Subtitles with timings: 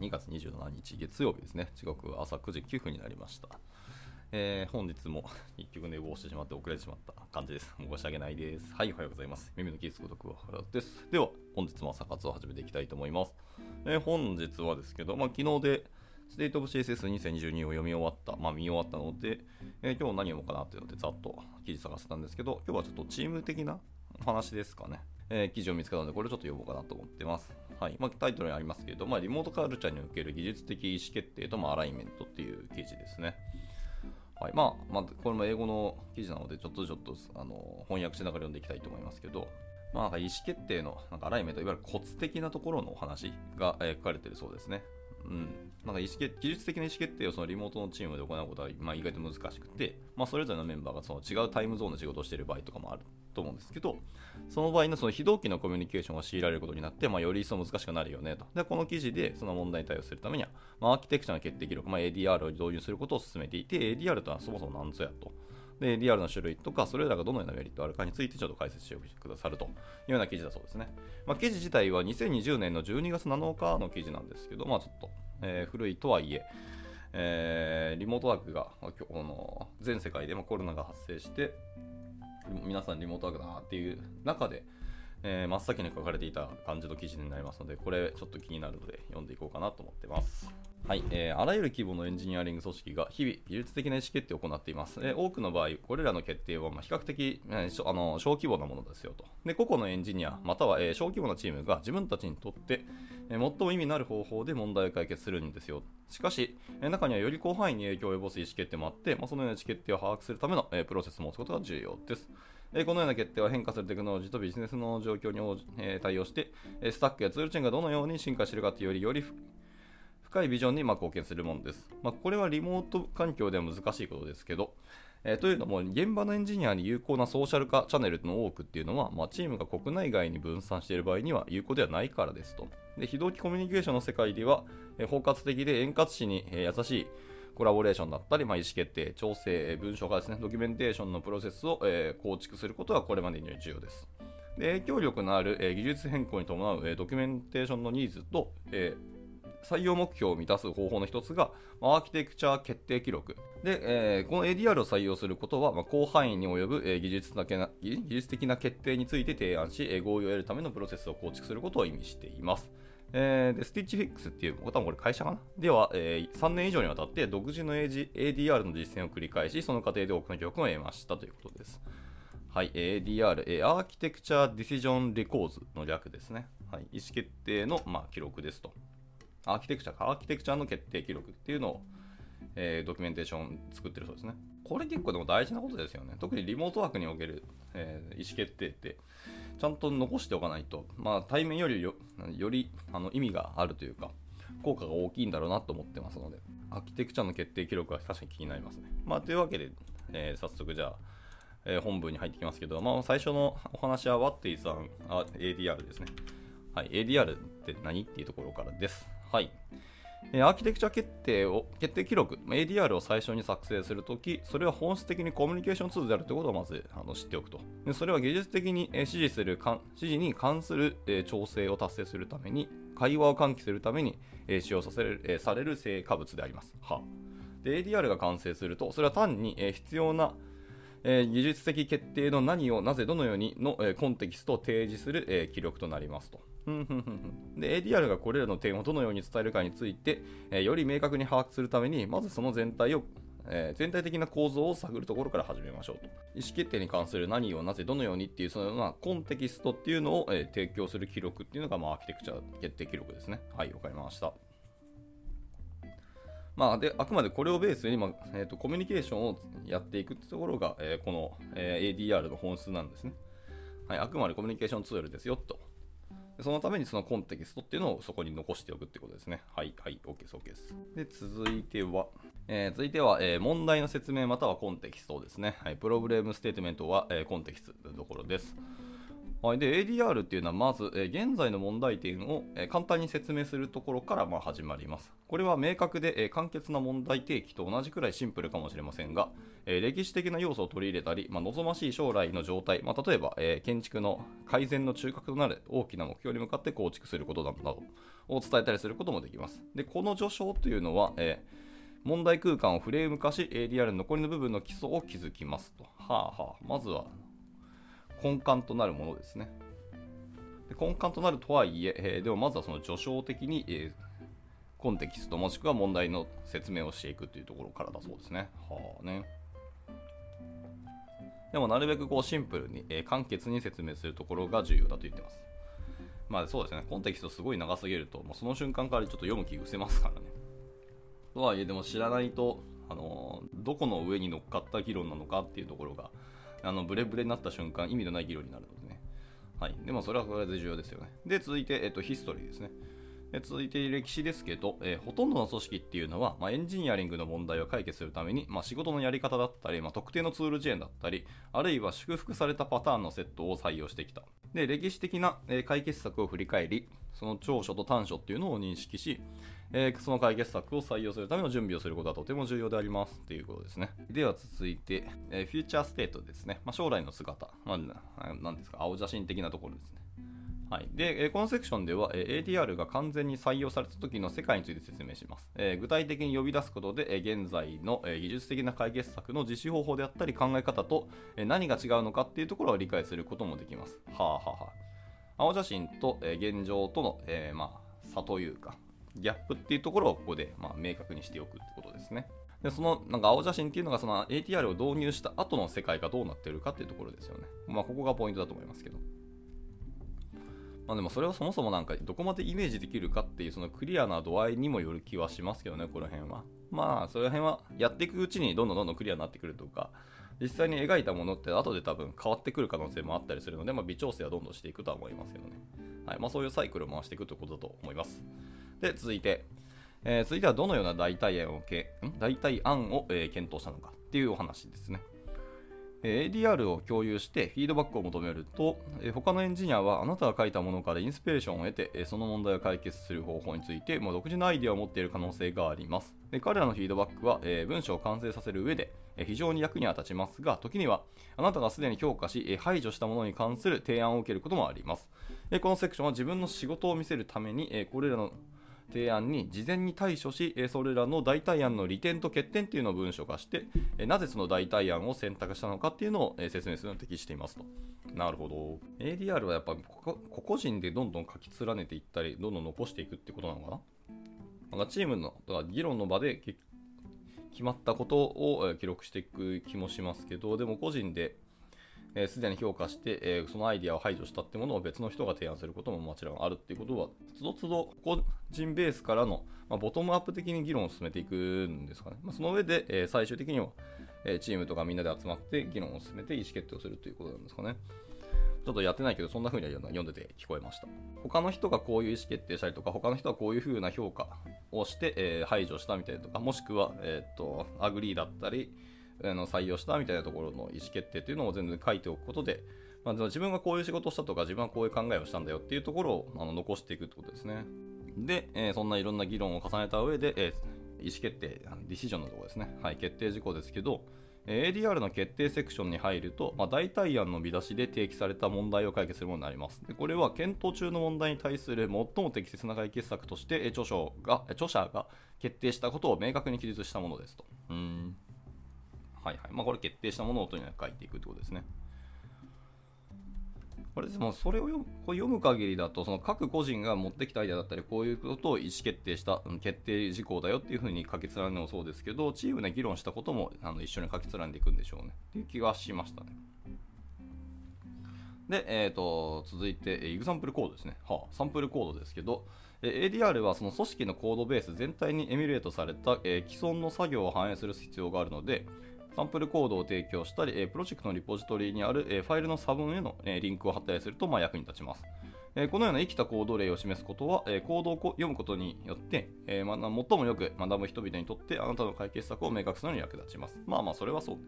[0.00, 1.68] 2月27日月曜日ですね。
[1.74, 3.48] 時刻朝9時9分になりました。
[4.30, 5.24] えー、本日も
[5.56, 7.74] 一曲寝坊してしまって遅れてしまった感じです。
[7.78, 8.74] 申し訳ないです。
[8.74, 9.52] はい、おはようございます。
[9.56, 11.10] ゆめみのキースこと桑原です。
[11.10, 13.32] では、本日も朝活を始めていきたいと思います。
[13.86, 15.84] えー本日はですけど、まあ、昨日で、
[16.28, 19.40] State of CSS2022 を読み終わった、まあ、見終わったので、
[19.80, 23.80] えー今日何読もうかなっていうので、ざっと記事探してたんですけど、今日はちょっとチーム的な
[24.24, 25.00] 話ですかね。
[25.28, 27.52] えー記事を見つけたので、これちょっと読もうかなと思ってます。
[27.80, 33.34] はいまあ、タイトルにありますけど、まあ、リモートカルチャーにおける技術的意思決定と、まあ、アライメントっていう記事ですね。
[34.40, 39.48] はいまあまあ、これも英語の記事なので、ちょっとちょっとあの翻訳しながら読んでいきたいと思いますけど、
[39.92, 44.82] まあ、なんか意思決定のなんかアライメント、いわゆるコツ的なところのお話が、えー書かれているそうですね。
[45.24, 45.48] うん、
[45.84, 53.02] なんか意思技術的な意思決定をそのリモートのチームで行うことは、まあ、意外と難しくて、まあ、それぞれのメンバーがその違うタイムゾーンで仕事をしている場合とかもある
[53.36, 53.96] と思うんですけど、
[54.48, 58.46] その場合のその非同期のコミュニケーションが強いられることになって、まあ、より一層難しくなるよねと。
[58.54, 60.48] で、この記事でその問題に対応するためには、
[60.80, 65.32] まあ、アーキテクチャの決定記録、まあ、ADR を導入することを進めていて、ADR とはそもそも何ぞやと。
[65.80, 69.68] で、ADR の種類とか、それらがどのようなメリットがあるかについてちょっと解説してくださるとい
[70.08, 70.88] うような記事だそうですね。
[71.26, 75.10] まあ、記事自体は2020年の12月7日の記事なんですけど、まあ、ちょっと、
[75.42, 76.42] えー古いとはいえ、
[77.12, 81.52] えーリモートワークがまあきょこの全世界でもコロナが発生して、
[82.64, 84.64] 皆さんリモートワークだなっていう中で、
[85.22, 90.65] えー真っ先に書かれていた感じの記事になりますので、これちょっと気になるので読んでいこうかなと思ってます。
[90.88, 95.00] はい、えーあらゆる規模のエンジニアリング組織が日々技術的な意思決定を行っています。
[95.02, 99.24] えー多くの場合、これらの決定はまあ比較的、えーあの小規模なものですよと。
[99.44, 102.84] で、個々のエンジニア、または、えー小規模なチームが自分たちにとって、
[103.30, 105.82] えー最も意味のある方法で問題を解決するんですよ。
[106.08, 112.28] しかし、えー中にはより広範囲に影響を及ぼす意思決定もあって、まあ、そのような意思決定を把握するための、えープロセスを持つことが重要です。
[112.84, 116.52] このような決定は変化するテクノロジーとビジネスの状況に、対応して、
[116.90, 119.24] スタックやツールチェーンがどのように進化しているかというより、より
[120.36, 121.88] 深いビジョンにま貢献するものです。
[122.02, 124.74] まあ、これはリモート環境では難しいことですけど、
[125.24, 132.68] えーというのも、現場のエンジニアに有効なソーシャル化チャンネルの多くっていうのは、まあ、チームが国内外に分散している場合には有効ではないからですと。
[132.98, 134.64] で非同期コミュニケーションの世界では、
[134.98, 137.06] えー包括的で円滑しに、え優しい
[137.54, 144.06] コラボレーションだったり、まあ、意思決定、調整、え文章化ですね、ドキュメンテーションのプロセスを、え構築することはこれまでに重要です。
[144.58, 149.15] で影響力のある、え技術変更に伴う、えドキュメンテーションのニーズと、えー
[149.68, 151.50] 採用目標を満たす方法の一つが、
[151.80, 153.36] アーキテクチャ決定記録。
[153.62, 162.70] で、えーこの ADR を採用することは、まあ、広範囲に及ぶ、え技術だけな技術的な決定について提案し、え合意を得るためのプロセスを構築することを意味しています。
[163.12, 165.38] えーで、スティッチフィックスっていう、多分これ会社かな？
[165.58, 171.80] では、えー3年以上にわたって独自の ADR の実践を繰り返し、その過程で多くの教訓を得ましたということです。
[172.56, 176.48] はい、ADR、えアーキテクチャ・ディシジョン・レコーズの略ですね。
[176.72, 178.72] はい、意思決定の、まあ、記録ですと。
[179.46, 181.82] アーキテクチャか、アーキテクチャの決定記録っていうのを、
[182.56, 184.34] えードキュメンテーション作ってるそうですね。
[184.64, 186.14] これ結構でも大事なことですよね。
[186.18, 188.96] 特にリモートワークにおける、えー意思決定って、
[189.58, 191.94] ちゃんと残しておかないと、まあ、対面よりよ
[192.36, 194.10] よりあの意味があるというか、
[194.62, 196.38] 効果が大きいんだろうなと思ってますので、
[196.70, 198.88] アーキテクチャの決定記録は確かに気になりますね。
[199.04, 199.70] まあ、というわけで、
[200.12, 200.94] えー早速じゃあ、
[201.64, 204.88] えー本文に入ってきますけど、まあ、最初のお話は What is an
[205.38, 206.06] ADR ですね。
[206.74, 209.08] はい、ADR って何っていうところからです。
[209.32, 209.50] はい。
[210.34, 217.60] アーキテクチャ決定を、決定記録、ADR を最初に作成するとき、それは本質的にコミュニケーションツールであるということをまずあの知っておくと。
[217.84, 226.74] でそれは技術的に、指示するか、指示に関する、え調整を達成するために、会話を喚起するために、え使用させる、えされる成果物であります。
[226.80, 227.02] は。
[227.62, 230.34] で、ADR が完成すると、それは単に、え必要な、
[231.04, 236.40] え技術的決定の何をなぜどのようにの、えコンテキストを提示する、え記録となりますと。
[237.56, 243.04] で ADR がこれらの点をどのように伝えるかについて、えーより明確に把握するためにまずその全体を、
[243.46, 246.06] えー全体的な構造を探るところから始めましょうと。
[246.34, 253.40] 意思決定に関する何をなぜどのようにっていうそのようなコンテキストっていうのを、えー提供する記録っていうのが、まあ、アーキテクチャ決定記録ですね。
[253.56, 254.32] はいわかりました。
[256.56, 263.12] まあ、であくまでこれをベースに、まあえー、とコミュニケーションをやっていくってところが、えーこの、え ADR の本質なんですね、
[263.88, 263.98] はい。
[263.98, 265.65] あくまでコミュニケーションツールですよと。
[266.42, 269.42] そのためにそのコンテキストっていうのをそこに残しておくってことですね。
[269.54, 270.74] はい、はい、OK です、OK です。
[270.94, 272.06] で、続いては、
[272.48, 275.56] えー続いては、えー問題の説明またはコンテキストですね。
[275.62, 278.54] はい、プログレムステートメントは、えーコンテキストのところです。
[279.46, 285.12] はい、で ADR っていうのはまず、え現在の問題点を、え簡単に説明するところからま始まります。
[285.28, 289.28] これは明確で、え簡潔な問題提起と同じくらいシンプルかもしれませんが、
[289.64, 297.82] え歴史的な要素を取り入れたり、まあ、望ましい将来の状態、まあ、例えば、え建築の改善の中核となる大きな目標に向かって構築することなど
[298.26, 299.62] を伝えたりすることもできます。
[299.76, 301.56] でこの序章というのは、えー
[302.06, 305.82] 問題空間をフレーム化し ADR の残りの部分の基礎を築きますと。
[305.98, 307.04] はあはあ、まずは
[308.22, 309.50] 根幹となるものですね。
[310.68, 314.06] で根幹となるとはいええーでもまずはその序章的に、えー
[314.78, 318.50] コンテキストもしくは問題の説明をしていくというところからだそうですね。
[318.68, 319.24] はあね。
[321.50, 325.40] でもなるべくこうシンプルに、えー簡潔に説明するところが重要だと言ってます。
[326.28, 330.20] まあそうですね、コンテキストすごい長すぎると、もうその瞬間からちょっと読む気失せますからね。
[331.34, 336.10] とはいえ、でも知らないと、あのーどこの上に乗っかった議論なのかっていうところが、
[336.66, 339.00] あのブレブレになった瞬間、意味のない議論になるのでね。
[339.60, 339.74] はい。
[339.84, 341.10] でもそれはそれで重要ですよね。
[341.24, 342.70] で、続いて、えっと、ヒストリーですね。
[343.32, 354.22] で続いて歴史ですけど、えーほとんどの組織っていうのは、まあ、エンジニアリングの問題を解決するために、まあ、仕事のやり方だったり、まあ、特定のツールチェーンだったり、あるいは祝福されたパターンのセットを採用してきた。
[354.54, 359.20] で、歴史的な、えー解決策を振り返り、その長所と短所っていうのを認識し、
[359.72, 363.90] えーその解決策を採用するための準備をすることはとても重要でありますということですね。
[364.10, 366.60] では続いて、えー Future State ですね。
[366.64, 367.48] まあ、将来の姿。
[367.64, 367.78] まあ、
[368.34, 370.00] なんですか、青写真的なところですね。
[370.68, 375.48] はい、で、えーこのセクションでは、えー ADR が完全に採用された時の世界について説明します。
[375.56, 383.98] えー具体的に呼び出すことで、えー現在の、えー技術的な解決策の実施方法であったり考え方と、えー何が違うのかっていうところを理解することもできます。
[384.12, 384.72] はあはあはあ。
[385.38, 388.74] 青写真と、えー現状との、えーまあ、差というか、
[389.20, 392.26] ギャップっていうところをここで、ま、明確にしておくってことですね。
[392.62, 397.44] で、その、なんか青写真っていうのが、その ATR を導入した後の世界がどうなってるかっていうところですよね。
[397.66, 398.98] まあ、ここがポイントだと思いますけど。
[400.86, 406.44] まあでもそれはそもそもなんかどこまでイメージできるかっていうそのクリアな度合いにもよる気はしますけどね、この辺は。
[406.70, 409.90] まあその辺はやっていくうちにどんどんどんどんクリアになってくるとか、
[410.40, 415.52] 実際に描いたものって後で多分変わってくる可能性もあったりするので、まあ、微調整はどんどんしていくとは思いますけどね。
[416.04, 418.22] はいまあ、そういうサイクルを回していくということだと思います。
[418.80, 419.44] で、続いて、
[420.04, 425.00] えー続いてはどのような代替案をけ代替案を、えー検討したのかっていうお話ですね。
[426.02, 436.14] え ADR を共有してフィードバックを求めると、え他のエンジニアはあなたが書いたものからインスピレーションを得て、えその問題を解決する方法について、まあ、独自のアイデアを持っている可能性があります。
[436.30, 441.02] で彼らのフィードバックは、え文章を完成させる上で、え非常に役には立ちますが、時には
[441.36, 445.08] あなたがすでに評価し、え排除したものに関する提案を受けることもあります。
[445.50, 448.32] えこのセクションは自分の仕事を見せるために、えこれらの
[448.92, 453.66] 提案に事前に対処し、それらの代替案の利点と欠点っていうのを文書化して、
[454.06, 457.64] なぜその代替案を選択したのかっていうのを、説明するのに適していますと。
[458.14, 458.78] なるほど。
[458.98, 463.80] ADR はやっぱ個々人でどんどん書き連ねていったり、どんどん残していくってことなのかな？
[464.78, 466.56] なんかチームのとか議論の場で決
[467.60, 471.36] まったことを記録していく気もしますけど、でも個人で、
[472.16, 482.16] えーすでに評価して、えーそのアイディアを排除したってものを別の人が提案することももちろんあるっていうことは、つどつど個人ベースからの、まあ、ボトムアップ的に議論を進めていくんですかね。
[482.22, 483.68] まあ、その上で、えー最終的には、
[484.24, 487.76] えチームとかみんなで集まって議論を進めて意思決定をするということなんですかね。
[488.64, 490.88] ちょっとやってないけど、そんな風には読んでて聞こえました。
[491.22, 494.26] 他の人がこういう意思決定したりとか、他の人はこういう風な評価
[494.72, 498.72] をして、え排除したみたいとか、もしくは、えっと、 agree だったり、
[499.24, 502.62] あの採用したみたいなところの意思決定っていうのを全然書いておくことで、
[503.04, 507.64] まあ、自分がこういう仕事をしたとか、自分はこういう考えをしたんだよっていうところをあの残していくってことですね。
[508.16, 512.76] で、えーそんないろんな議論を重ねた上で、えー意思決定、ディシジョンのところですね。
[512.82, 514.00] はい、決定事項ですけど、
[514.46, 519.82] ADR の決定セクションに入ると、まあ、代替案の見出しで提起された問題を解決するものになります。
[519.86, 525.06] でこれは検討中の問題に対する最も適切な解決策として、著書が著者が
[525.38, 527.44] 決定したことを明確に記述したものですと。
[527.70, 528.16] うん
[529.26, 529.52] はいはい。
[529.52, 531.64] まあ、これ決定したものをとにかく書いていくってことですね。
[533.92, 546.36] これでもそれを読むこれ読む限りだとその各個人が持ってきたアイデアだったりこういうことを意思決定した決定事項だよっていうふうに書き連ねるのもそうですけどチームで議論したこともあの一緒に書き連ねていくんでしょうねっていう気がしましたね
[548.50, 552.44] で、えー、と続いて、 Example Code ですね、はあ、サンプルコードですけど、
[552.82, 558.66] ADR はその組織のコードベース全体にエミュレートされた、えー既存の作業を反映する必要があるので、
[559.16, 565.04] サンプルコードを提供したり、えプロジェクトのリポジトリにある、えファイルの差分への、えリンクを貼ったりすると、ま、役に立ちます。
[565.54, 573.58] えこのような生きたコード例を示すことは、えーコードを読むことによって、え、最もよく学ぶ人々にとってあなたの解決策を明確するのに役立ちます。
[573.66, 574.38] まあまあ、それはそう。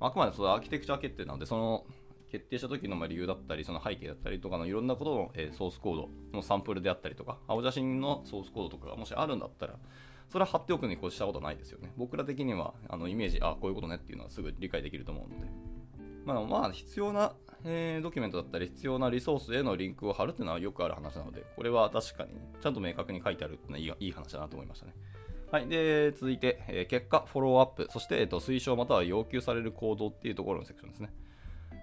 [0.00, 1.84] あくまでそれはアーキテクチャ決定なので、その
[2.30, 9.74] 決定した時の理由だったり、その背景だったりとかのいろんなことの、えソースコードのサンプルであったりとか、青写真のソースコードとかがもしあるんだったら、
[10.28, 11.92] それは貼っておくのに越したことないですよね。
[11.96, 15.50] 僕ら的にはあのイメージ、あ、こういうことねっていうのはすぐ理解できると思うので。
[16.24, 17.32] まあ、まあ、必要な、
[17.64, 24.92] えードキュメントだったり、必要なリソースへのリンクを貼るっていうのはよくある話なので、これは確かにちゃんと明確に書いてあるっていうのはいいいい話だなと思いましたね。
[25.50, 31.10] はい、で続いて、えー結果、フォローアップ、そして、えーと推奨または要求される行動っていうところのセクションですね。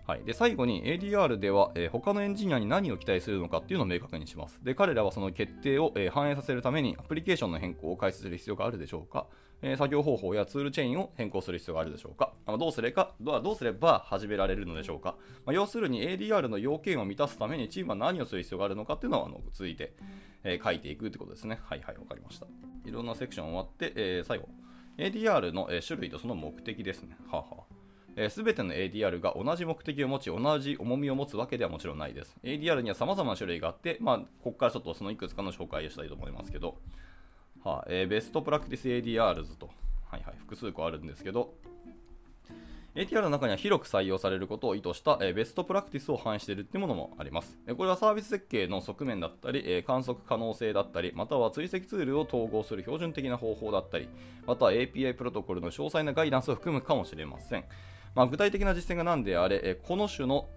[0.07, 4.59] はい、で最後に ADR では、えー他のエンジニアに何を期待するのかっていうのを明確にします。
[4.61, 9.25] で彼らはその決定を、えー反映させるためにアプリケーションの変更を開始する必要があるでしょうか、
[9.63, 19.95] えー作業方法やツールチェーンを変更する必要があるでしょうかあのどうすれかどうすれば始められるのでしょうか、まあ、要するに ADR の要件を満たすためにチームは何をする必要があるのかっていうのをあの続いて、
[20.43, 21.59] え書いていくってことですね。
[21.63, 22.45] はいはい、わかりました。
[22.85, 24.49] いろんなセクション終わって、え最後、
[24.99, 27.17] ADR の、え種類とその目的ですね。
[27.31, 27.74] はあはあ
[28.15, 32.35] えー、全ての ADR が同じ目的を持ち、同じ重みを持つわけではもちろんないです。
[32.43, 36.77] ADR には様々な種類があって、まあ、ここからちょっとそのいくつかの紹介をしたいと思いますけど、
[37.63, 39.69] はあえーベストプラクティス ADRs と、
[40.09, 41.55] はいはい、複数個あるんですけど、
[42.95, 47.57] ATR の中には広く採用されることを意図した、えベストプラクティスを反映しているっていうものもあります。
[47.75, 54.07] これはサービス設計の側面だったり、え観測可能性だったり、または追跡ツールを統合する標準的な方法だったり、
[54.47, 57.65] または API プロトコルの詳細なガイダンスを含むかもしれません。
[58.15, 60.47] まあ、具体的な実践が何であれ、えこの種の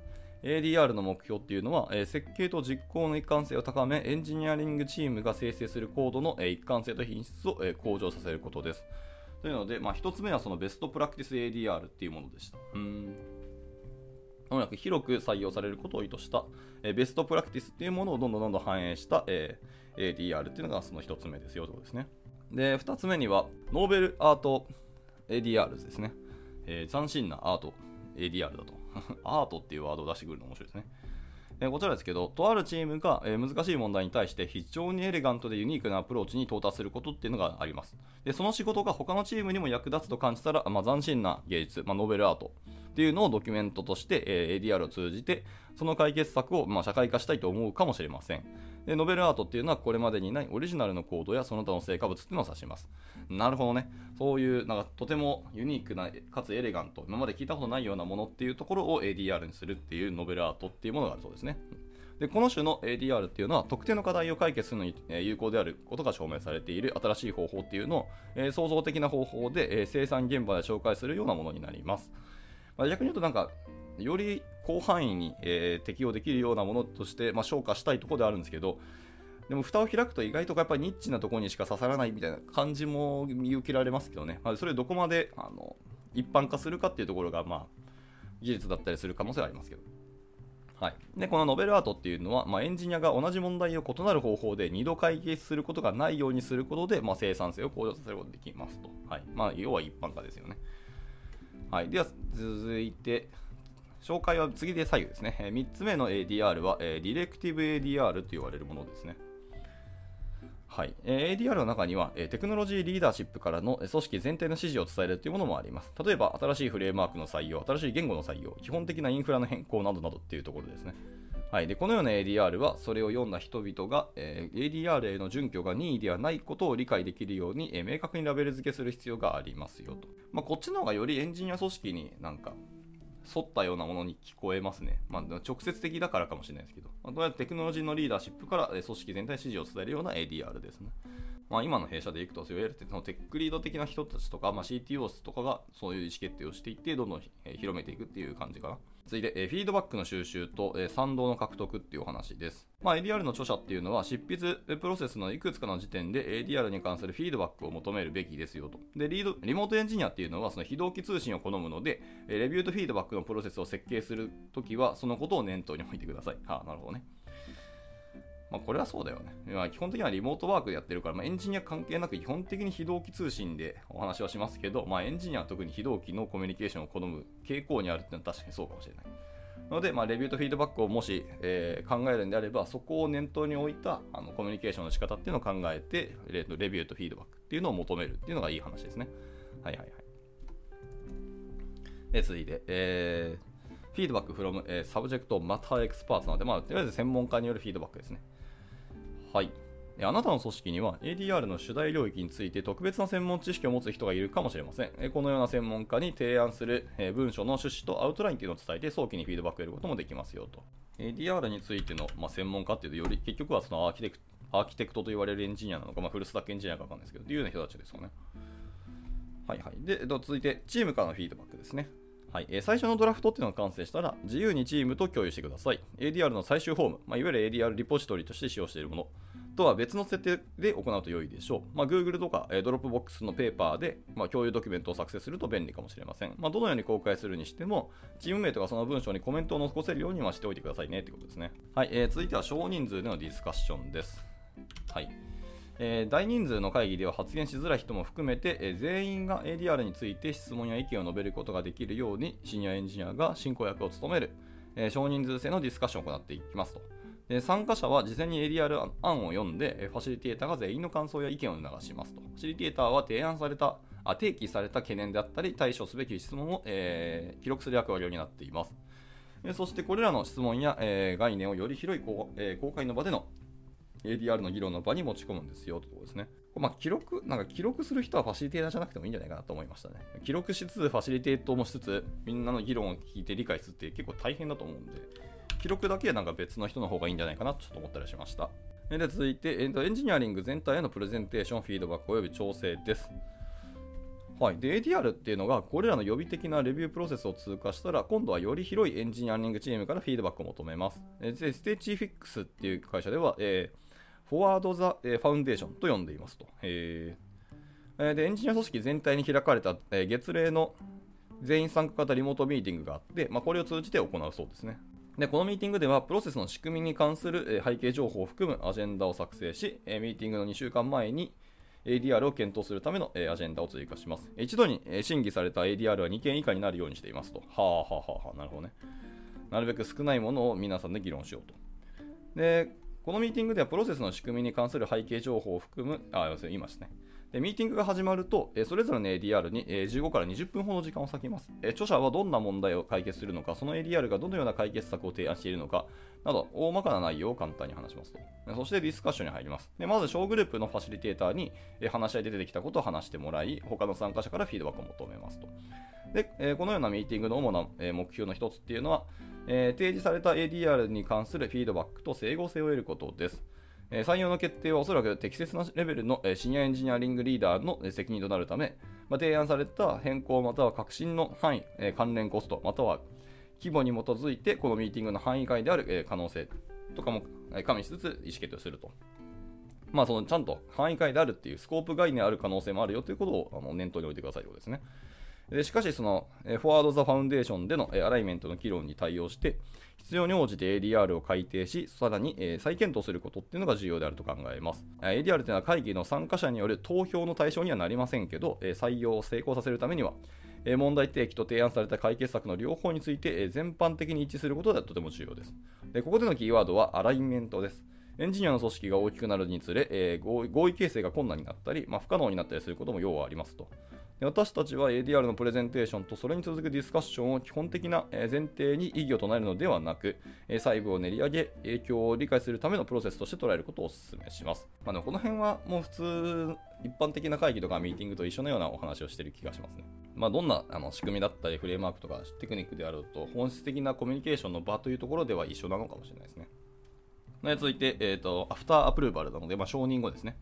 [0.43, 8.85] ADR の目標っていうのは、え設計と実行の一貫性を高め、エンジニアリングチームが生成するコードの、え一貫性と品質を、え向上させることです。
[9.43, 12.59] というので、まあ、1つ目はそのベストプラクティス ADR っていうものでした。
[12.75, 13.15] うん
[14.50, 16.45] まもなく広く採用されることを意図した、
[16.83, 19.59] えベストプラクティスっていうものをどんどんどんどん反映した、え
[19.97, 22.07] ADR っていうのがその1つ目ですよということですね。
[22.53, 24.67] で、2つ目には、ノーベルアート
[25.29, 26.12] ADR ですね。
[26.69, 27.73] えー斬新なアート
[28.17, 28.75] ADR だと。
[29.25, 30.85] アートっていうワードを出してくるの面白いですね。
[31.61, 37.97] えこちらですけど、とあるチームが、え難しい問題に対して非常にエレガントでユニークなアプローチに到達することっていうのがあります。
[38.25, 42.53] で、その仕事が他のチームにも役立つと感じたら、まあ、斬新な芸術、まあ、ノーベルアート
[42.91, 45.45] っていうのをドキュメントとして、え ADR を通じて、
[45.75, 48.45] その解決策を、ま、社会化したいと思うかもしれません。
[48.88, 52.88] で、ノベルアートっていうのはこれまでにないオリジナルのコードやその他の成果物っていうのを指します。
[53.28, 53.90] なるほどね。
[54.16, 61.59] そういう、なんかとてもユニークな、かつエレガント、今まで聞いたことないようなものっていうところを ADR にするっていうノベルアートっていうものがあるそうですね。
[62.18, 72.11] でこの種の ADR っていうのは特定の課題を解決するのに有効であることが証明されている新しい方法っていうのを、え創造的な方法で、え生産現場で紹介するようなものになります。
[72.78, 73.50] まあ、逆に言うとなんか
[73.99, 78.78] より広範囲に、えー適用できるようなものとして、まあ、昇華したいところであるんですけど
[79.49, 85.76] でも蓋を開くと意外とやっぱりニッチなところにしか刺さらないみたいな感じも見受けられますけどね、まあ、それどこまであの
[86.14, 87.67] 一般化するかっていうところが、まあ、
[88.43, 89.83] 技術だったりする可能性はありますけど。
[90.81, 98.88] はい、でこのノベルアートっていうのは、まあ、エンジニアが同じ問題を異なる方法で2度解決することがないようにすることで、まあ、生産性を向上させることができますと。
[99.09, 100.57] はいまあ、要は一般化ですよね。
[101.73, 103.28] はい、では続いて、
[104.02, 105.37] 紹介は次で最後ですね。
[105.38, 109.17] 3つ目の ADR は、えーディレクティブ ADR と言われるものですね。
[110.69, 115.90] はいえ ADR の中には、えテクノロジーリーダーシップからの組織全体の指示を伝えるというものもあります。
[116.05, 120.95] 例えば、新しいフレームワークの採用、新しい言語の採用、基本的なインフラの変更などなどっていうところですね。
[121.50, 130.07] はい、でこのような ADR は、それを読んだ人々が、え ADR への準拠が任意ではないことを理解できるように、え明確にラベル付けする必要がありますよと。
[130.33, 132.52] まあ、こっちの方がよりエンジニア組織になんか
[133.35, 135.00] 沿ったようなものに聞こえますね。
[135.08, 140.90] まあ、直接的だからかもしれないですけど、まあ、どうやってテクノロジーのリーダーシップから組織全体に指示を伝えるような ADR ですね。
[141.50, 147.23] まあ、今の弊社でいくと、いわゆるそのテックリード的な人たちとか、まあ、CTOs とかがそういう意思決定をしていって、どんどん
[147.56, 148.78] 広めていくっていう感じかな。
[149.09, 152.69] 次いで、えフィードバックの収集と、え賛同の獲得っていうお話です。
[152.81, 158.79] まあ、ADR の著者っていうのは、執筆プロセスのいくつかの時点で ADR に関するフィードバックを求めるべきですよと。
[158.95, 166.37] で、リードリモートエンジニアっていうのは、その非同期通信を好むので、えレビューとフィードバックのプロセスを設計するときは、そのことを念頭に置いてください。
[166.47, 167.03] はあ、なるほどね。
[168.50, 169.35] まあ、これはそうだよね。
[169.47, 179.05] まあ、基本的にはリモートワークでやってるから、まあ、エンジニア関係なく基本的に非同期通信でお話はしますけど、まあ、エンジニアは特に非同期のコミュニケーションを好む傾向にあるっていうのは確かにそうかもしれない。
[179.69, 189.09] なので、まあ、レビューとフィードバックをもし、えー考えるんであれば、そこを念頭に置いたあのコミュニケーションの仕方っていうのを考えてレ、レビューとフィードバックっていうのを求めるっていうのがいい話ですね。
[189.62, 189.95] はいはいはい。
[192.12, 193.49] で続いて、えー
[193.93, 198.23] フィードバック from、えー、subject matter experts なので、まあ、とりあえず専門家によるフィードバックですね。
[199.32, 199.50] はい。
[200.00, 205.11] あなたの組織には ADR の主題領域について特別な専門知識を持つ人がいるかもしれません。
[205.12, 210.62] このような専門家に提案する文書の趣旨とアウトラインというのを伝えて早期にフィードバックを得ることもできますよと。
[210.99, 218.08] ADR についての、まあ、専門家っていうとより結局はそのアーキテクトアーキテクトと言われるエンジニアなのか、まあ、フルスタックエンジニアかわかんないですけど、というような人たちですよね。
[219.47, 219.85] はいはい。
[219.85, 221.88] で、続いて、チームからのフィードバックですね。
[222.32, 225.80] はいえー、最初のドラフトっていうのが完成したら、自由にチームと共有してください。
[225.99, 229.06] ADR の最終フォーム、まあ、いわゆる ADR リポジトリとして使用しているもの
[229.58, 231.76] とは別の設定で行うと良いでしょう。
[231.76, 236.35] まあ、Google とか、えー、Dropbox のペーパーで、まあ、共有ドキュメントを作成すると便利かもしれません。
[236.38, 241.50] まあ、どのように公開するにしても、チームメイトがその文章にコメントを残せるようにはしておいてくださいねということですね。
[241.75, 244.25] はい、えー、続いては少人数でのディスカッションです。
[244.92, 245.27] はい。
[245.78, 254.30] えー、大人数の会議では発言しづらい人も含めて、えー、全員が ADR について質問や意見を述べることができるようにシニアエンジニアが進行役を務める、
[254.75, 256.99] えー、少人数制のディスカッションを行っていきますと。
[257.28, 262.23] で参加者は事前に ADR 案を読んで、ファシリテーターが全員の感想や意見を流しますと。
[262.23, 268.73] ファシリテーターは提案された、あ提起された懸念であったり、対処すべき質問を、えー、記録する役割を担っています。
[269.52, 273.26] そしてこれらの質問や、えー、概念をより広い公,、えー、公開の場での
[274.05, 276.28] ADR の議論の場に持ち込むんですよということですね。
[276.57, 279.97] まあ、記録、なんか記録する人はファシリテーターじゃなくてもいいんじゃないかなと思いましたね。
[280.25, 284.93] 記録しつつ、ファシリテートもしつつ、みんなの議論を聞いて理解するって結構大変だと思うんで、
[285.62, 288.50] 記録だけはなんか別の人の方がいいんじゃないかなとちょっと思ったりしました。
[288.90, 293.11] で続いて、エンジニアリング全体へのプレゼンテーション、フィードバック及び調整です。
[294.40, 301.00] はい、で ADR っていうのがこれらの予備的なレビュープロセスを通過したら今度はより広いエンジニアリングチームからフィードバックを求めます。
[301.21, 303.88] でステージフィックスっていう会社では、えー
[304.28, 306.47] フォワード・ザ・ファウンデーションと呼んでいますと。
[306.62, 310.75] えー、でエンジニア組織全体に開かれた、え、月例の
[311.42, 314.78] 全員参加型リモートミーティングがあって、まあ、これを通じて行うそうですね。
[315.18, 321.35] で、このミーティングでは、プロセスの仕組みに関する背景情報を含むアジェンダを作成し、ミーティングの2週間前に
[321.85, 324.30] ADR を検討するためのアジェンダを追加します。
[324.37, 327.40] 一度に審議された ADR は2件以下になるようにしていますと。
[327.40, 328.73] はあはあはあはあ、なるほどね。
[329.50, 331.54] なるべく少ないものを皆さんで議論しようと。
[332.37, 332.68] で、
[333.09, 336.91] このミーティングではプロセスの仕組みに関する背景情報を含む、あ、要するに言いましたね。
[337.33, 341.50] でミーティングが始まると、えそれぞれの ADR にえ15から20分ほど時間を割きます。
[341.62, 345.87] え著者はどんな問題を解決するのか、その ADR がどのような解決策を提案しているのか、
[346.23, 348.19] など、大まかな内容を簡単に話しますと。
[348.55, 349.71] そしてディスカッションに入ります。
[349.79, 351.50] でまず、小グループのファシリテーターに
[351.81, 355.49] え話し合いで出てきたことを話してもらい、他の参加者からフィードバックを求めますと。
[356.13, 359.04] で、えこのようなミーティングの主な目標の一つっていうのは、
[359.49, 363.43] え提示された ADR に関するフィードバックと整合性を得ることです。
[363.91, 368.76] え採用の決定はおそらく適切なレベルの、えシニアエンジニアリングリーダーの、責任となるため、
[369.08, 373.00] まあ、提案された変更または革新の範囲、え関連コストまたは
[373.58, 376.49] 規模に基づいてこのミーティングの範囲外である、え可能性
[376.95, 377.23] とかも、
[377.54, 378.93] え加味しつつ意思決定をすると。
[379.91, 384.82] まあ、そのちゃんと範囲外であるっていうスコープ外にある可能性もあるよということをあの念頭に置いてくださいということですね。
[385.63, 389.58] しかし、その、フォワード・ザ・ファウンデーションでのアライメントの議論に対応して、
[389.97, 394.84] 必要に応じて ADR を改定し、さらに、再検討することっていうのが重要であると考えます。
[395.00, 400.13] ADR というのは会議の参加者による投票の対象にはなりませんけど、採用を成功させるためには、
[400.76, 405.54] 問題提起と提案された解決策の両方について、全般的に一致することがとても重要です。
[405.93, 407.82] でここでのキーワードはアライメントです。
[408.19, 413.69] エンジニアの組織が大きくなるにつれ、えー、合意形成が困難になったり、まあ、不可能になったりすることも要はありますと。
[414.21, 420.17] 私たちは ADR のプレゼンテーションとそれに続くディスカッションを基本的な前提に意義を唱えるのではなく、
[420.49, 424.69] 細部を練り上げ、影響を理解するためのプロセスとして捉えることをお勧めします。
[424.85, 429.85] まあ、この辺はもう普通、一般的な会議とかミーティングと一緒のようなお話をしている気がしますね。
[430.17, 436.49] まあ、どんなあの仕組みだったり、フレームワークとかテクニックであると、本質的なコミュニケーションの場というところでは一緒なのかもしれないですね。
[437.54, 440.37] 続いて、えーと、アフターアプローバルなので、まあ、承認後ですね。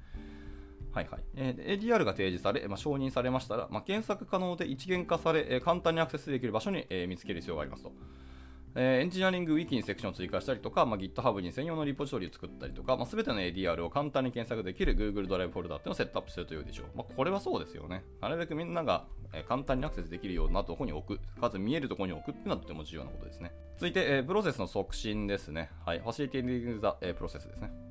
[0.96, 7.92] はいはいえー、ADR が提示され、まあ、承認されましたら、まあ、検索可能で一元化され、え、簡単にアクセスできる場所に、え、見つける必要がありますと。
[8.74, 16.86] え、エンジニアリングウィキにセクションを追加したりとか、まあ、GitHub に専用のリポジトリを作ったりとか、まあ、全ての ADR を簡単に検索できる Google ドライブフォルダーっていうのをセットアップするというでしょう。
[16.96, 18.02] まあ、これはそうですよね。
[18.22, 19.04] なるべくみんなが
[19.46, 23.52] 簡単にアクセスできるようなところに置く、かつ見えるところに置くっていうのはとても重要なことですね。
[23.74, 25.68] 続いて、え、プロセスの促進ですね。
[25.84, 25.98] はい。
[25.98, 27.85] ファシリティングザ、え、プロセスですね。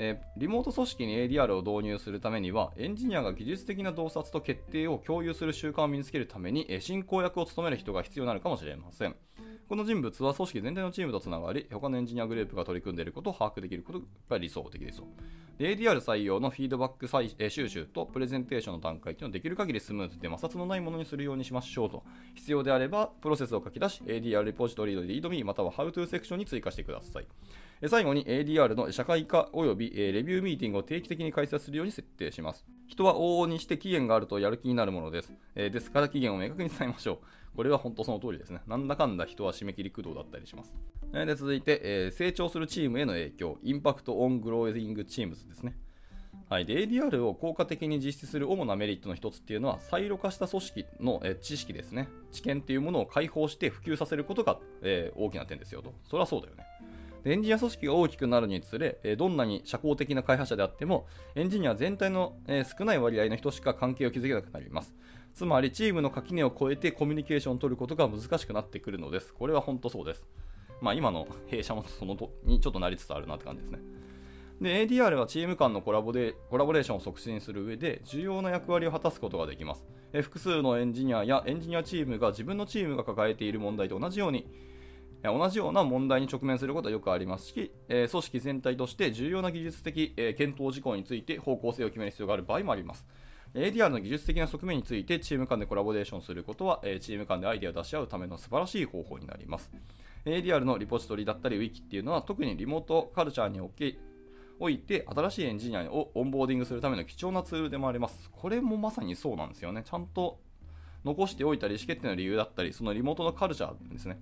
[0.00, 9.16] えー、リモート組織に ADR を導入するためには、エンジニアが技術的な洞察と決定を共有する習慣を身につけるために、え進行役を務める人が必要になるかもしれません。
[9.68, 15.02] この人物は組織全体のチームとつながり、他のエンジニアグループが取り組んでいることを把握できることが理想的です
[15.58, 22.04] で ADR 採用のフィードバック再収集とプレゼンテーションの段階というのをできる限りスムーズで摩擦のないものにするようにしましょうと。
[22.36, 27.26] 必要であれば、プロセスを書き出し、ADR レポジトリのリードミーまたは How to セクションに追加してください。
[27.86, 32.66] 最後に ADR の社会化及びレビューミーティングを定期的に開催するように設定します。
[32.88, 35.32] 人は往々にして期限があるとやる気になるものです。
[35.54, 37.18] ですから期限を明確に伝えましょう。
[37.56, 38.60] これは本当その通りですね。
[38.66, 40.74] なんだかんだ人は締め切り駆動だったりします。
[41.12, 45.76] で続いて、え成長するチームへの影響、 Impact on Growing Teams ですね。
[46.48, 55.92] はい、で ADR を効果的に実施する主なメリットの一つっていうのは、サイロ化した組織の、え知識ですね、知見っていうものを解放して普及させることが、え、大きな点ですよと。
[56.04, 56.64] それはそうだよね。
[57.24, 62.38] エンジニア組織が大きくなるにつれ、どんなに社交的な開発者であっても、エンジニア全体の
[62.78, 64.94] 少ない割合の人しか関係を築けなくなります。
[65.34, 69.32] つまり、チームの垣根を越えてコミュニケーションを取ることが難しくなってくるのです。
[69.34, 70.26] これは本当そうです。
[70.80, 73.78] まあ、今の弊社もそのとにちょっとなりつつあるなって感じですね。
[74.60, 79.86] で、ADR はチーム間のコラボでコラボレーションを促進する上で重要な役割を果たすことができます。
[80.22, 84.48] 複数のエンジニアやエンジニアチームが自分のチームが抱えている問題と同じように、
[85.22, 93.06] 同じような問題に直面することはよくありますし、え組織全体として重要な技術的、え検討事項について方向性を決める必要がある場合もあります。
[93.54, 99.70] ADR の技術的な側面についてチーム間でコラボレーションすることは、えチーム間でアイデアを出し合うための素晴らしい方法になります。
[100.24, 103.98] ADR のリポジトリだったりウィキっていうのは特にリモートカルチャーにおき
[104.60, 108.28] おいて新しいエンジニアをオンボーディングするための貴重なツールでもあります。
[108.32, 109.82] これもまさにそうなんですよね。
[109.84, 110.40] ちゃんと
[111.04, 114.18] 残しておいたり意思決定の理由だったり、そのリモートのカルチャーですね。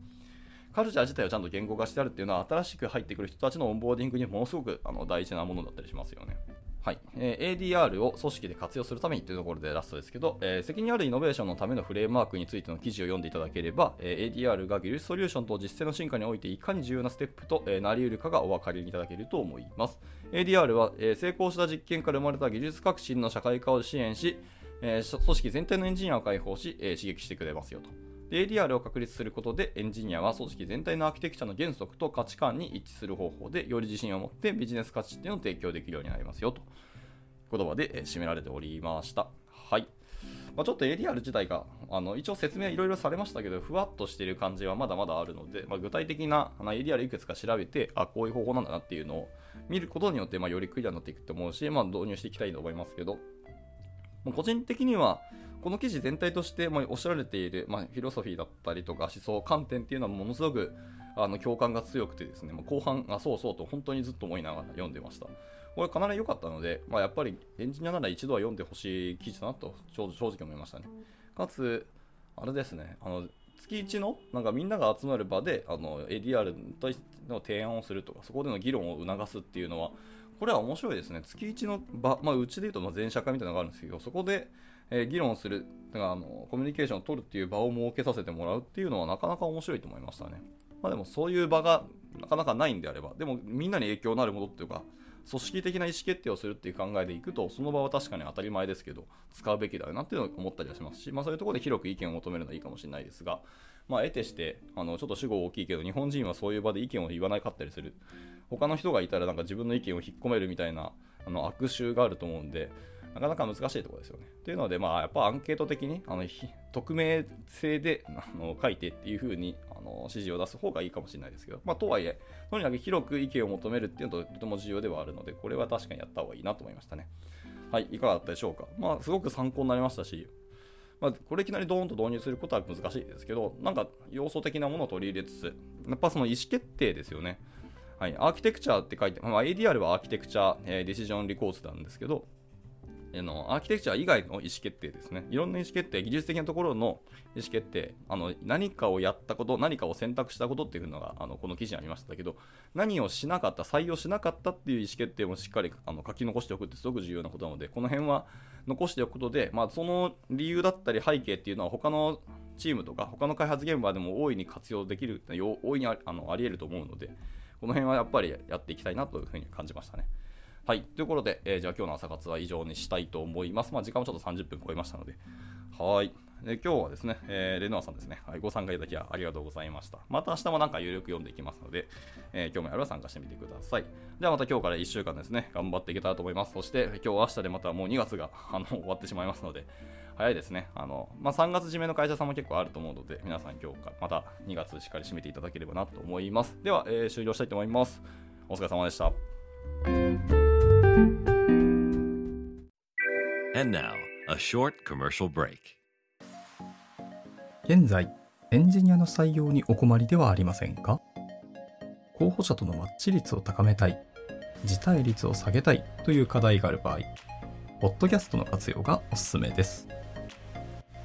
[0.77, 6.37] カルチャー自体をちゃんと言語化してあるっていうのは新しく入ってくる人たちのオンボーディングにものすごくあの大事なものだったりしますよね。
[6.83, 19.99] はい、えー、ADR を組織で活用するためにというところでラストですけど、えー、責任あるイノベーションのためのフレームワークについての記事を読んでいただければ、えー、ADR が技術ソリューションと実践の進化においていかに重要なステップと、えー、なり得るかがお分かりいただけると思います。
[20.31, 24.37] ADR は、えー、成功した実験から生まれた技術革新の社会化を支援し、
[24.83, 28.15] えー、組織全体のエンジニアを解放し、えー、刺激してくれますよと。
[28.31, 36.62] で ADR を確立することでエンジニアは組織全体のアーキテクチャの原則と価値観に一致する方法でより自信を持ってビジネス価値っていうのを提供できるようになりますよと
[37.51, 39.29] 言葉で締められておりました。
[39.51, 39.87] はい。
[40.57, 49.29] まあ、ちょっと ADR 自体があの一応説明いろいろされましたけどふわっとしてる感じはまだまだあるので、まあ、具体的なあ ADR いくつか調べてあこういう方法なんだなっていうのを
[49.69, 53.19] 見ることによって、まあ、よりクリアになっていくと思うし、まあ、導入していきたいと思いますけど、
[54.27, 55.21] まあ、個人的には
[55.62, 60.75] この記事全体として、ま、おっしゃられている、まあ、フィロソフィーだったりとか思想観点っていうのはものすごく
[61.17, 65.27] あの共感が強くてですね、まあ、後半あそうそうと本当にずっと思いながら読んでました。
[65.75, 70.87] これかなり良かったので、まあ、やっぱりエンジニアなら一度は読んでほしい記事だなと正直思いましたね。
[71.37, 71.87] かつ
[72.37, 73.27] あれですねあの
[73.61, 76.55] 月1のなんかみんなが集まる場であの ADR
[77.29, 79.91] の提案をするとかそこでの議論を促すっていうのは
[80.38, 84.49] これは面白いですね月1の場、まあ、うちで言うとま全社会みたいなのがあるんですけどそこで
[84.90, 90.42] えー、議論するだからあのコミュニケーションを取るっていう場を設けさせてもらうっていうのはなかなか面白いと思いましたね。
[90.83, 91.85] まあ、でもそういう場が
[92.20, 94.83] なかなかないんであれば、でもみんなに影響のあるものっていうか、
[95.29, 103.40] 組織的な意思決定をするっていう考えでいくと、その場は確かに当たり前ですけど、使うべきだよなっていうのを思ったりはしますし、まあ、そういうところで広く意見を求めるのはいいかもしれないですが、
[103.88, 107.94] まあ、得てして、あのちょっと主語大きいけど、日本人はそういう場で意見を言わなかったりする、
[108.50, 110.92] 他の人がいたらなんか自分の意見を引っ込めるみたいな
[111.26, 112.70] あの悪臭があると思うんで、
[113.14, 114.26] なかなか難しいところですよね。
[114.44, 116.24] というので、まあ、やっぱアンケート的にあの
[116.72, 127.09] 匿名性であの書いてっていうふうにあの指示を出す方がいいかもしれないですけど、まあ、とはいえ、とにかく広く意見を求めるっていうのととても重要ではあるので、これは確かにやった方がいいなと思いましたね。
[127.72, 128.68] はい、いかがだったでしょうか。
[128.78, 130.28] まあ、すごく参考になりましたし、
[131.00, 135.56] まあ、これいきなりドーンと導入することは難しいですけど、なんか要素的なものを取り入れつつ、
[135.88, 137.38] やっぱその意思決定ですよね。
[137.98, 142.26] はい、アーキテクチャって書いて、まあ、ADR はアーキテクチャ、えー、ディシジョンリコースなんですけど、
[143.22, 145.24] のアーキテクチャ以外の意思決定ですね。
[145.30, 147.00] いろんな意思決定、技術的なところの
[147.35, 152.37] 意思決定、あの何かをやったこと、何かを選択したことっていうのがあのこの記事にありましたけど、
[152.74, 158.26] 何をしなかった、採用しなかったっていう意思決定もしっかりあの書き残しておくってすごく重要なことなので、この辺は
[158.66, 162.20] 残しておくことで、まあ、その理由だったり背景っていうのは他の
[162.59, 165.22] チームとか他の開発現場でも大いに活用できる、
[165.62, 167.11] 大いにあのあり得ると思うので、
[167.66, 170.07] この辺はやっぱりやっていきたいなというふうに感じましたね。
[170.66, 170.83] はい。
[170.83, 173.74] ということで、えー、じゃあ今日の朝活は以上にしたいと思います。
[173.74, 175.16] まあ、時間もちょっと30分超えましたので。
[175.76, 176.12] はい。
[176.44, 179.98] で今日はですね、えー、レノアさんですね、はい、ご参加いただきありがとうございました。
[180.09, 181.88] また明日もなんか有力読んでいきますので、
[182.33, 183.85] えー、今日もやれば参加してみてください。
[184.20, 186.52] ではまた今日から1週間ですね、頑張っていけたらと思います。
[186.52, 189.66] そして今日明日でまたもう2月があの終わってしまいますので、
[190.16, 190.68] 早いですね。
[190.74, 196.57] あの、まあ、3月締めの会社さんも結構あると思うので、皆さん今日からまた2月しっかり締めていただければなと思います。
[196.62, 198.00] では、えー、終了したいと思います。
[198.48, 199.12] お疲れ様でした。
[203.55, 203.92] And now,
[204.29, 205.59] a short commercial break.
[207.64, 208.11] 現在、
[208.52, 211.00] エンジニアの採用にお困りではありませんか？
[212.14, 213.98] 候補者とのマッチ率を高めたい、
[214.64, 217.00] 辞退率を下げたいという課題がある場合、
[217.81, 219.87] ポッドキャストの活用がおすすめです。